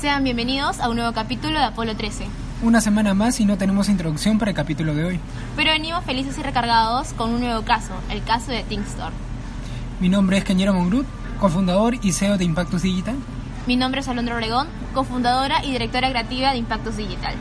[0.00, 2.24] Sean bienvenidos a un nuevo capítulo de Apolo 13.
[2.62, 5.20] Una semana más y no tenemos introducción para el capítulo de hoy.
[5.56, 9.12] Pero venimos felices y recargados con un nuevo caso, el caso de Thinkstore.
[9.98, 11.04] Mi nombre es Cañero Mongrut,
[11.40, 13.16] cofundador y CEO de Impactus Digital.
[13.66, 17.34] Mi nombre es Alondra Obregón, cofundadora y directora creativa de Impactus Digital.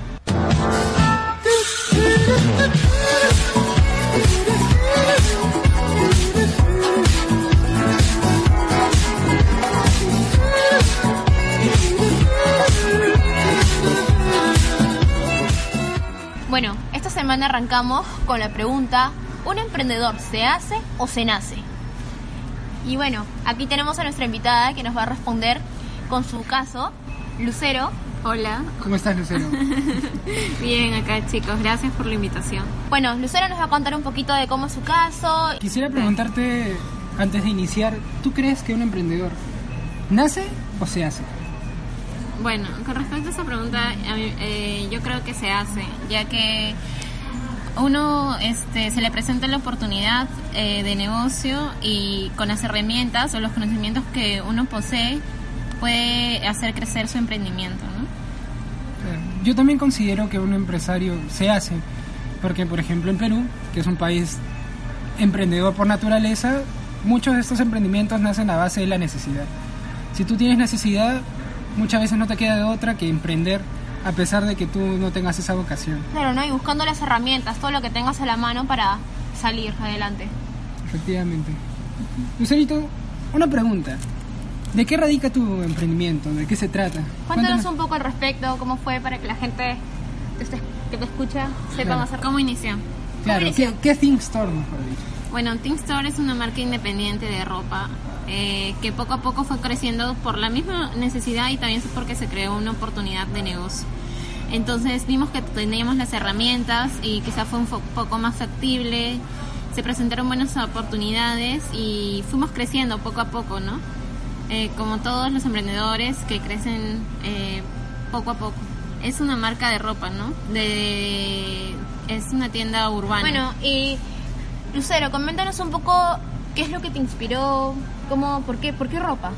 [17.37, 19.11] Semana arrancamos con la pregunta,
[19.45, 21.57] ¿un emprendedor se hace o se nace?
[22.87, 25.61] Y bueno, aquí tenemos a nuestra invitada que nos va a responder
[26.09, 26.91] con su caso,
[27.37, 27.91] Lucero.
[28.23, 28.63] Hola.
[28.81, 29.45] ¿Cómo estás, Lucero?
[30.61, 32.63] Bien, acá chicos, gracias por la invitación.
[32.89, 35.59] Bueno, Lucero nos va a contar un poquito de cómo es su caso.
[35.59, 36.75] Quisiera preguntarte,
[37.19, 39.31] antes de iniciar, ¿tú crees que un emprendedor
[40.09, 40.47] nace
[40.79, 41.21] o se hace?
[42.41, 46.25] Bueno, con respecto a esa pregunta, a mí, eh, yo creo que se hace, ya
[46.25, 46.73] que
[47.81, 53.39] uno este, se le presenta la oportunidad eh, de negocio y con las herramientas o
[53.39, 55.19] los conocimientos que uno posee
[55.79, 57.83] puede hacer crecer su emprendimiento.
[57.85, 58.07] ¿no?
[59.43, 61.75] Yo también considero que un empresario se hace,
[62.41, 64.37] porque por ejemplo en Perú, que es un país
[65.19, 66.61] emprendedor por naturaleza,
[67.03, 69.45] muchos de estos emprendimientos nacen a base de la necesidad.
[70.13, 71.21] Si tú tienes necesidad,
[71.77, 73.61] muchas veces no te queda de otra que emprender
[74.07, 75.99] a pesar de que tú no tengas esa vocación.
[76.13, 76.45] Claro, ¿no?
[76.45, 78.97] Y buscando las herramientas, todo lo que tengas a la mano para
[79.39, 80.27] salir adelante.
[80.85, 81.51] Efectivamente.
[82.39, 82.87] Lucerito,
[83.33, 83.97] una pregunta.
[84.73, 86.33] ¿De qué radica tu emprendimiento?
[86.33, 87.01] ¿De qué se trata?
[87.27, 89.77] Cuéntanos un poco al respecto, cómo fue para que la gente
[90.91, 91.99] que te escucha sepa Claro.
[91.99, 92.77] más ¿Cómo inició?
[93.23, 93.81] Claro, ¿Cómo ¿qué, inició?
[93.81, 95.01] qué Think Store, mejor dicho?
[95.31, 97.89] Bueno, Think Store es una marca independiente de ropa
[98.27, 102.27] eh, que poco a poco fue creciendo por la misma necesidad y también porque se
[102.27, 103.87] creó una oportunidad de negocio.
[104.51, 109.17] Entonces vimos que teníamos las herramientas y quizá fue un poco más factible,
[109.73, 113.79] se presentaron buenas oportunidades y fuimos creciendo poco a poco, ¿no?
[114.49, 117.61] Eh, como todos los emprendedores que crecen eh,
[118.11, 118.55] poco a poco.
[119.03, 120.33] Es una marca de ropa, ¿no?
[120.53, 123.21] Es una tienda urbana.
[123.21, 123.97] Bueno, y
[124.73, 126.17] Lucero, coméntanos un poco
[126.57, 127.75] qué es lo que te inspiró,
[128.09, 129.31] cómo, por qué, por qué ropa.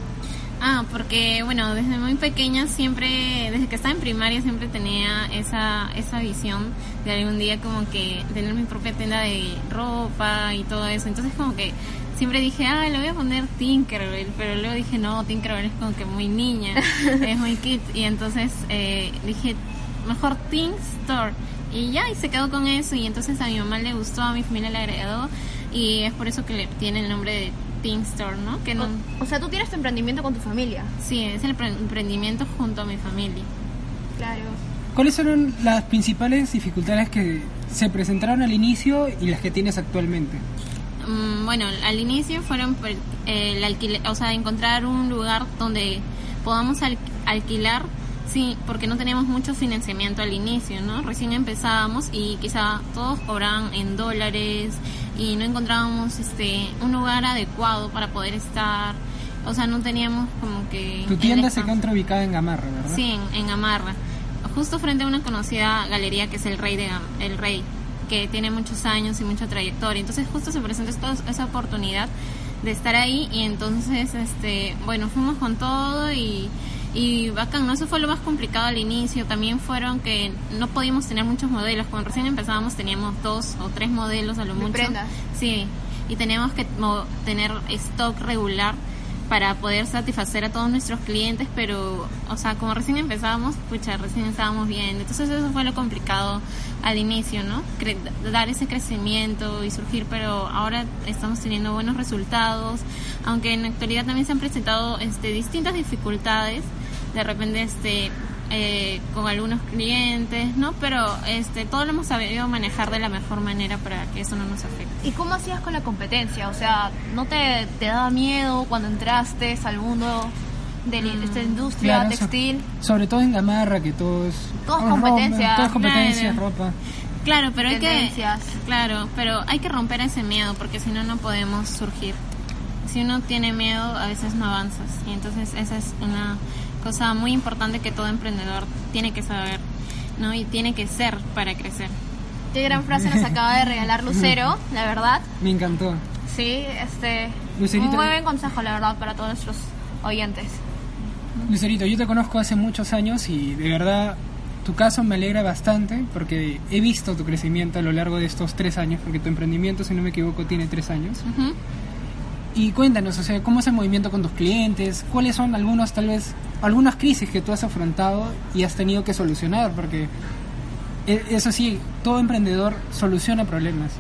[0.61, 5.89] Ah, porque bueno, desde muy pequeña siempre, desde que estaba en primaria siempre tenía esa,
[5.97, 6.71] esa visión
[7.03, 11.09] de algún día como que tener mi propia tienda de ropa y todo eso.
[11.09, 11.73] Entonces como que
[12.15, 15.93] siempre dije, ah, le voy a poner Tinkerbell, pero luego dije, no, Tinkerbell es como
[15.93, 16.75] que muy niña,
[17.21, 17.81] es muy kid.
[17.93, 19.57] Y entonces eh, dije,
[20.07, 21.33] mejor Think Store.
[21.73, 24.31] Y ya, y se quedó con eso y entonces a mi mamá le gustó, a
[24.31, 25.29] mi familia le agradó
[25.73, 28.63] y es por eso que le tiene el nombre de Think Store, ¿no?
[28.63, 28.85] Que no...
[29.19, 30.83] O, o sea, tú tienes tu emprendimiento con tu familia.
[31.01, 33.43] Sí, es el pre- emprendimiento junto a mi familia.
[34.17, 34.41] Claro.
[34.95, 37.41] ¿Cuáles fueron las principales dificultades que
[37.71, 40.35] se presentaron al inicio y las que tienes actualmente?
[41.07, 42.75] Mm, bueno, al inicio fueron
[43.25, 45.99] eh, el alquile- o sea, encontrar un lugar donde
[46.43, 47.83] podamos al- alquilar,
[48.31, 51.01] sí, porque no teníamos mucho financiamiento al inicio, ¿no?
[51.01, 54.73] Recién empezábamos y quizá todos cobraban en dólares
[55.17, 58.95] y no encontrábamos este un lugar adecuado para poder estar,
[59.45, 62.95] o sea, no teníamos como que Tu tienda se encuentra ubicada en Gamarra, ¿verdad?
[62.95, 63.93] Sí, en, en Gamarra.
[64.55, 67.63] Justo frente a una conocida galería que es el Rey de Gam- el Rey,
[68.09, 69.99] que tiene muchos años y mucha trayectoria.
[69.99, 72.07] Entonces justo se presentó esta- esa oportunidad
[72.63, 76.49] de estar ahí y entonces este, bueno, fuimos con todo y
[76.93, 77.73] y bacán, ¿no?
[77.73, 79.25] Eso fue lo más complicado al inicio.
[79.25, 81.87] También fueron que no podíamos tener muchos modelos.
[81.87, 84.73] Cuando recién empezábamos teníamos dos o tres modelos a lo mucho.
[84.73, 85.07] prendas.
[85.37, 85.67] Sí,
[86.07, 86.65] y teníamos que
[87.25, 88.75] tener stock regular
[89.29, 94.25] para poder satisfacer a todos nuestros clientes, pero, o sea, como recién empezábamos, pucha, recién
[94.25, 94.97] estábamos bien.
[94.97, 96.41] Entonces eso fue lo complicado
[96.81, 97.61] al inicio, ¿no?
[97.79, 97.95] Cre-
[98.31, 102.79] dar ese crecimiento y surgir, pero ahora estamos teniendo buenos resultados,
[103.25, 106.63] aunque en la actualidad también se han presentado este, distintas dificultades,
[107.13, 108.11] de repente, este
[108.51, 110.73] eh, con algunos clientes, ¿no?
[110.81, 114.45] Pero este todo lo hemos sabido manejar de la mejor manera para que eso no
[114.45, 115.07] nos afecte.
[115.07, 116.49] ¿Y cómo hacías con la competencia?
[116.49, 120.27] O sea, ¿no te, te daba miedo cuando entraste al mundo
[120.85, 122.61] de la- esta industria Claro, so- textil?
[122.81, 124.35] sobre todo en Gamarra, que todo es...
[124.65, 126.39] Todo es oh, ropa, competencia, todo es competencia, claro.
[126.49, 126.71] ropa.
[127.25, 128.09] Claro, pero hay que
[128.65, 132.15] claro, pero hay que romper ese miedo porque si no no podemos surgir.
[132.91, 136.37] Si uno tiene miedo, a veces no avanzas y entonces esa es una
[136.83, 139.59] cosa muy importante que todo emprendedor tiene que saber,
[140.19, 140.33] ¿no?
[140.33, 141.89] Y tiene que ser para crecer.
[142.53, 145.21] Qué gran frase nos acaba de regalar Lucero, la verdad.
[145.41, 145.95] Me encantó.
[146.35, 147.29] Sí, este.
[147.59, 147.91] Lucerito.
[147.91, 149.57] Muy buen consejo, la verdad, para todos nuestros
[150.03, 150.47] oyentes.
[151.49, 154.15] Lucerito, yo te conozco hace muchos años y de verdad
[154.65, 158.53] tu caso me alegra bastante porque he visto tu crecimiento a lo largo de estos
[158.53, 161.23] tres años, porque tu emprendimiento, si no me equivoco, tiene tres años.
[161.27, 161.53] Ujú.
[162.55, 165.05] Y cuéntanos, o sea, ¿cómo es el movimiento con tus clientes?
[165.11, 169.13] ¿Cuáles son algunos, tal vez, algunas crisis que tú has afrontado y has tenido que
[169.13, 169.71] solucionar?
[169.73, 170.07] Porque
[171.07, 173.91] e- eso sí, todo emprendedor soluciona problemas.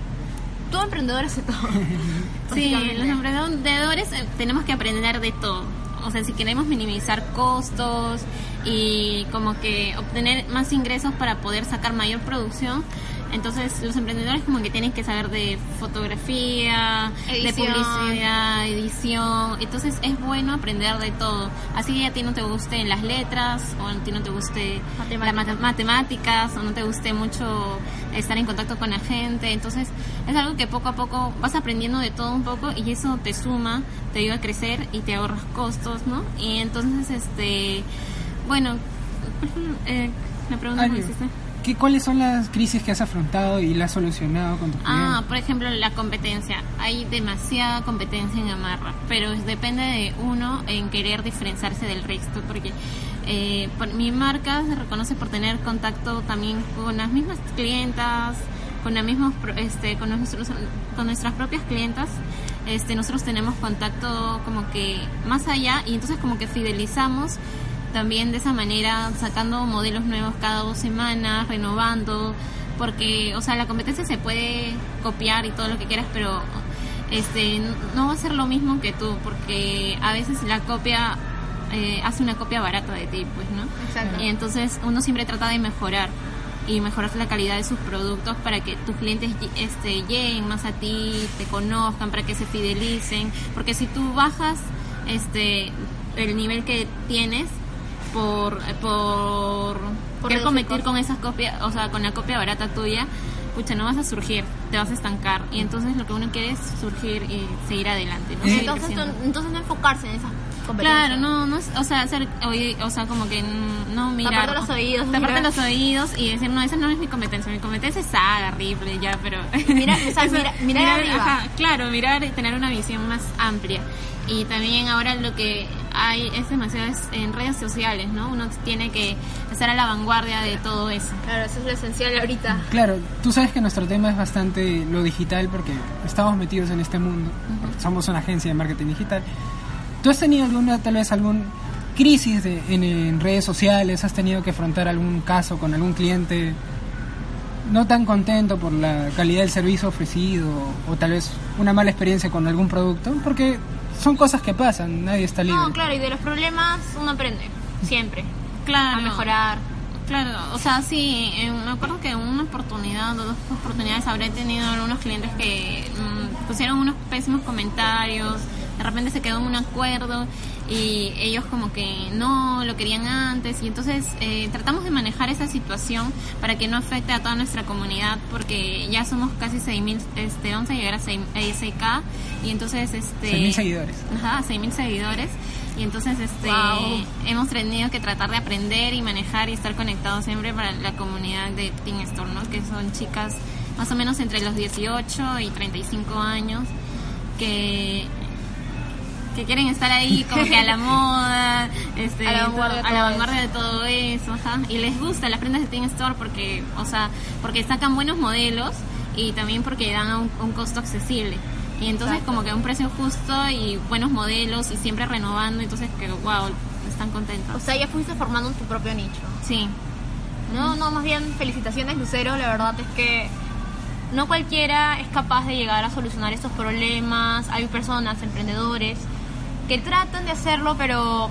[0.71, 1.57] Todo emprendedor hace todo.
[2.53, 5.63] Sí, los emprendedores eh, tenemos que aprender de todo.
[6.03, 8.21] O sea, si queremos minimizar costos
[8.65, 12.83] y como que obtener más ingresos para poder sacar mayor producción,
[13.31, 17.67] entonces los emprendedores como que tienen que saber de fotografía, de Edición.
[17.73, 19.57] publicidad, edición.
[19.61, 21.49] Entonces es bueno aprender de todo.
[21.75, 25.33] Así a ti no te guste las letras o a ti no te guste las
[25.33, 27.79] mate- matemáticas o no te guste mucho
[28.15, 29.51] estar en contacto con la gente.
[29.53, 29.87] Entonces
[30.27, 33.33] es algo que poco a poco vas aprendiendo de todo un poco y eso te
[33.33, 33.81] suma,
[34.13, 36.23] te ayuda a crecer y te ahorras costos, ¿no?
[36.39, 37.83] Y entonces, este,
[38.47, 38.77] bueno,
[39.85, 40.09] eh,
[40.49, 41.25] la pregunta que hiciste.
[41.69, 44.85] ¿Qué, ¿Cuáles son las crisis que has afrontado y las has solucionado con tus Ah,
[44.95, 45.25] clientes?
[45.27, 46.63] por ejemplo, la competencia.
[46.79, 52.71] Hay demasiada competencia en Amarra, pero depende de uno en querer diferenciarse del resto, porque
[53.27, 58.35] eh, por- mi marca se reconoce por tener contacto también con las mismas clientas,
[58.83, 60.47] con las mismas, este, con nuestros,
[60.95, 62.09] con nuestras propias clientas.
[62.65, 67.35] Este, nosotros tenemos contacto como que más allá y entonces como que fidelizamos
[67.93, 72.33] también de esa manera sacando modelos nuevos cada dos semanas, renovando,
[72.77, 76.41] porque, o sea, la competencia se puede copiar y todo lo que quieras, pero
[77.11, 77.61] este
[77.95, 81.17] no va a ser lo mismo que tú, porque a veces la copia
[81.71, 83.63] eh, hace una copia barata de ti, pues, ¿no?
[83.87, 84.23] Exacto.
[84.23, 86.09] Y entonces uno siempre trata de mejorar
[86.67, 90.71] y mejorar la calidad de sus productos para que tus clientes este, lleguen más a
[90.71, 94.59] ti, te conozcan, para que se fidelicen, porque si tú bajas
[95.07, 95.71] este
[96.15, 97.47] el nivel que tienes
[98.13, 99.77] por por,
[100.21, 100.81] Por querer costos.
[100.83, 103.05] con esas copias, o sea, con la copia barata tuya,
[103.55, 106.51] pucha, no vas a surgir, te vas a estancar y entonces lo que uno quiere
[106.51, 108.43] es surgir y seguir adelante, ¿no?
[108.43, 110.31] Seguir Entonces, tú- entonces no enfocarse en esas
[110.65, 111.07] competencias.
[111.07, 112.27] Claro, no, no, o sea, hacer,
[112.83, 113.43] o sea, como que
[113.93, 114.33] no mirar.
[114.33, 115.43] Taparte los oídos, Taparte mirar.
[115.43, 117.51] los oídos y decir, no, esa no es mi competencia.
[117.51, 119.39] Mi competencia es Saga, Ripley, ya, pero.
[119.67, 121.15] Mira- o sea, mira- mirar arriba.
[121.15, 123.81] ajá, claro, mirar y tener una visión más amplia.
[124.27, 125.67] Y también ahora lo que
[125.99, 128.29] hay es demasiado es en redes sociales, ¿no?
[128.29, 129.15] Uno tiene que
[129.51, 131.09] estar a la vanguardia de todo eso.
[131.25, 132.57] Claro, eso es lo esencial ahorita.
[132.69, 135.73] Claro, tú sabes que nuestro tema es bastante lo digital porque
[136.05, 137.29] estamos metidos en este mundo.
[137.81, 139.21] Somos una agencia de marketing digital.
[140.01, 141.43] ¿Tú has tenido alguna, tal vez, algún
[141.97, 144.03] crisis de- en, en redes sociales?
[144.05, 146.53] ¿Has tenido que afrontar algún caso con algún cliente
[147.71, 150.49] no tan contento por la calidad del servicio ofrecido
[150.89, 151.29] o tal vez
[151.59, 153.13] una mala experiencia con algún producto?
[153.23, 153.57] Porque
[153.99, 155.59] son cosas que pasan, nadie está libre.
[155.59, 157.49] No, claro, y de los problemas uno aprende,
[157.83, 158.23] siempre.
[158.65, 158.99] Claro.
[158.99, 159.57] A mejorar.
[160.07, 164.31] Claro, o sea, sí, eh, me acuerdo que en una oportunidad, o dos oportunidades, habré
[164.31, 168.37] tenido algunos clientes que mm, pusieron unos pésimos comentarios,
[168.79, 170.25] de repente se quedó en un acuerdo
[170.69, 175.47] y ellos como que no lo querían antes y entonces eh, tratamos de manejar esa
[175.47, 176.11] situación
[176.41, 180.69] para que no afecte a toda nuestra comunidad porque ya somos casi 6.000, este, vamos
[180.69, 182.01] a llegar a 6, a 6K
[182.45, 183.33] y entonces este...
[183.33, 183.95] 6.000 seguidores.
[184.15, 185.29] Ajá, 6.000 seguidores.
[185.77, 187.05] Y entonces este Wow.
[187.25, 191.51] hemos tenido que tratar de aprender y manejar y estar conectados siempre para la comunidad
[191.51, 192.41] de Teen Store, ¿no?
[192.49, 193.35] Que son chicas
[193.77, 196.63] más o menos entre los 18 y 35 años
[197.37, 198.05] que
[199.39, 202.91] que quieren estar ahí como que a la moda, este, A la vanguardia de a
[202.91, 204.59] la todo vanguardia de todo eso, ajá.
[204.67, 207.09] Y les gusta las prendas de Teen Store porque, o sea,
[207.41, 208.71] porque sacan buenos modelos
[209.15, 211.37] y también porque dan a un, un costo accesible.
[211.79, 212.25] Y entonces Exacto.
[212.33, 216.49] como que a un precio justo y buenos modelos y siempre renovando, entonces que wow,
[216.89, 217.55] están contentos.
[217.55, 219.21] O sea, ya fuiste formando tu propio nicho.
[219.41, 219.69] sí.
[220.53, 223.29] No, no, más bien felicitaciones Lucero, la verdad es que
[224.13, 227.47] no cualquiera es capaz de llegar a solucionar estos problemas.
[227.49, 228.97] Hay personas, emprendedores,
[229.69, 231.29] que tratan de hacerlo, pero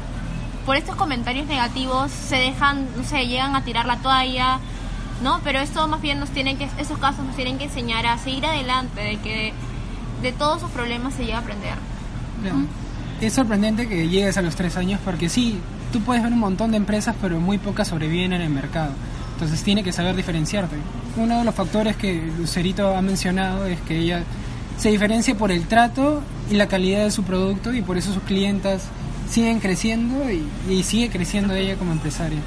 [0.65, 4.61] por estos comentarios negativos se dejan, no sé, llegan a tirar la toalla,
[5.23, 5.41] ¿no?
[5.43, 8.47] Pero esto más bien nos tienen que, esos casos nos tienen que enseñar a seguir
[8.47, 9.53] adelante, de que
[10.23, 11.75] de todos esos problemas se llega a aprender.
[12.41, 12.59] Claro.
[13.21, 15.59] Es sorprendente que llegues a los tres años porque sí,
[15.93, 18.93] tú puedes ver un montón de empresas, pero muy pocas sobreviven en el mercado.
[19.33, 20.77] Entonces tiene que saber diferenciarte.
[21.17, 24.23] Uno de los factores que Lucerito ha mencionado es que ella
[24.79, 28.23] se diferencia por el trato y la calidad de su producto y por eso sus
[28.23, 28.85] clientas
[29.29, 32.39] siguen creciendo y, sigue creciendo ella como empresaria.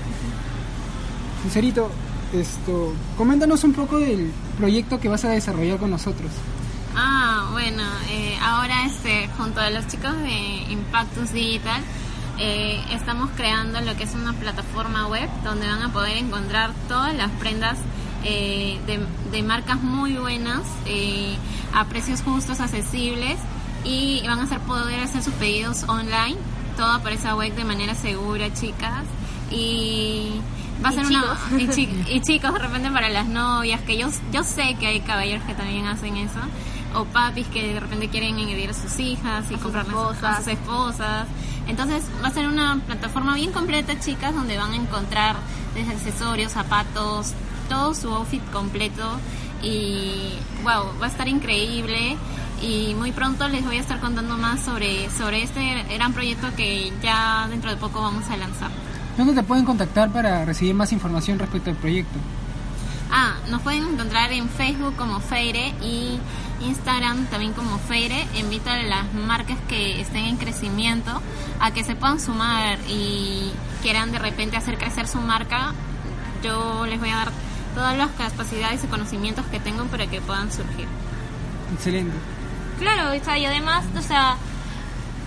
[1.44, 1.92] Lucerito,
[2.34, 6.32] esto, coméntanos un poco del proyecto que vas a desarrollar con nosotros.
[6.96, 11.82] Ah, bueno, eh, ahora este, junto a los chicos de Impactus Digital,
[12.40, 17.14] eh, estamos creando lo que es una plataforma web donde van a poder encontrar todas
[17.16, 17.78] las prendas
[18.24, 19.00] eh, de,
[19.32, 21.36] de marcas muy buenas eh,
[21.74, 23.38] a precios justos, accesibles
[23.84, 26.38] y van a hacer poder hacer sus pedidos online,
[26.78, 29.04] todo por esa web de manera segura, chicas.
[29.50, 30.32] Y
[30.84, 31.24] va a ser una
[31.58, 35.00] y, chi- y chicos de repente para las novias, que yo yo sé que hay
[35.02, 36.40] caballeros que también hacen eso
[36.96, 40.24] o papis que de repente quieren añadir a sus hijas y A comprarles esposas.
[40.24, 41.28] a sus esposas.
[41.68, 45.36] Entonces va a ser una plataforma bien completa, chicas, donde van a encontrar
[45.76, 47.34] desde accesorios, zapatos,
[47.72, 49.18] todo su outfit completo
[49.64, 52.18] y wow, va a estar increíble
[52.62, 56.92] y muy pronto les voy a estar contando más sobre sobre este gran proyecto que
[57.02, 58.70] ya dentro de poco vamos a lanzar.
[59.18, 62.20] ¿Dónde te pueden contactar para recibir más información respecto al proyecto?
[63.10, 66.20] Ah, nos pueden encontrar en Facebook como Feire y
[66.62, 68.28] Instagram también como Feire.
[68.38, 71.22] Invito a las marcas que estén en crecimiento
[71.62, 73.52] a que se puedan sumar y
[73.82, 75.74] quieran de repente hacer crecer su marca.
[76.44, 77.32] Yo les voy a dar
[77.74, 80.88] todas las capacidades y conocimientos que tengo para que puedan surgir.
[81.74, 82.16] Excelente.
[82.80, 84.38] Claro, y además, o sea,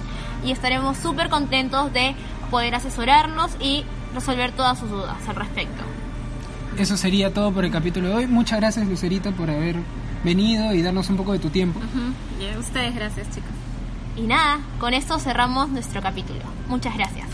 [0.45, 2.15] y estaremos súper contentos de
[2.55, 3.83] poder asesorarnos y
[4.13, 5.83] resolver todas sus dudas al respecto.
[6.77, 8.27] Eso sería todo por el capítulo de hoy.
[8.27, 9.75] Muchas gracias Lucerito por haber
[10.23, 11.79] venido y darnos un poco de tu tiempo.
[11.79, 12.41] Ujú.
[12.41, 13.49] Y a ustedes, gracias chicos.
[14.15, 16.39] Y nada, con esto cerramos nuestro capítulo.
[16.69, 17.24] Muchas gracias.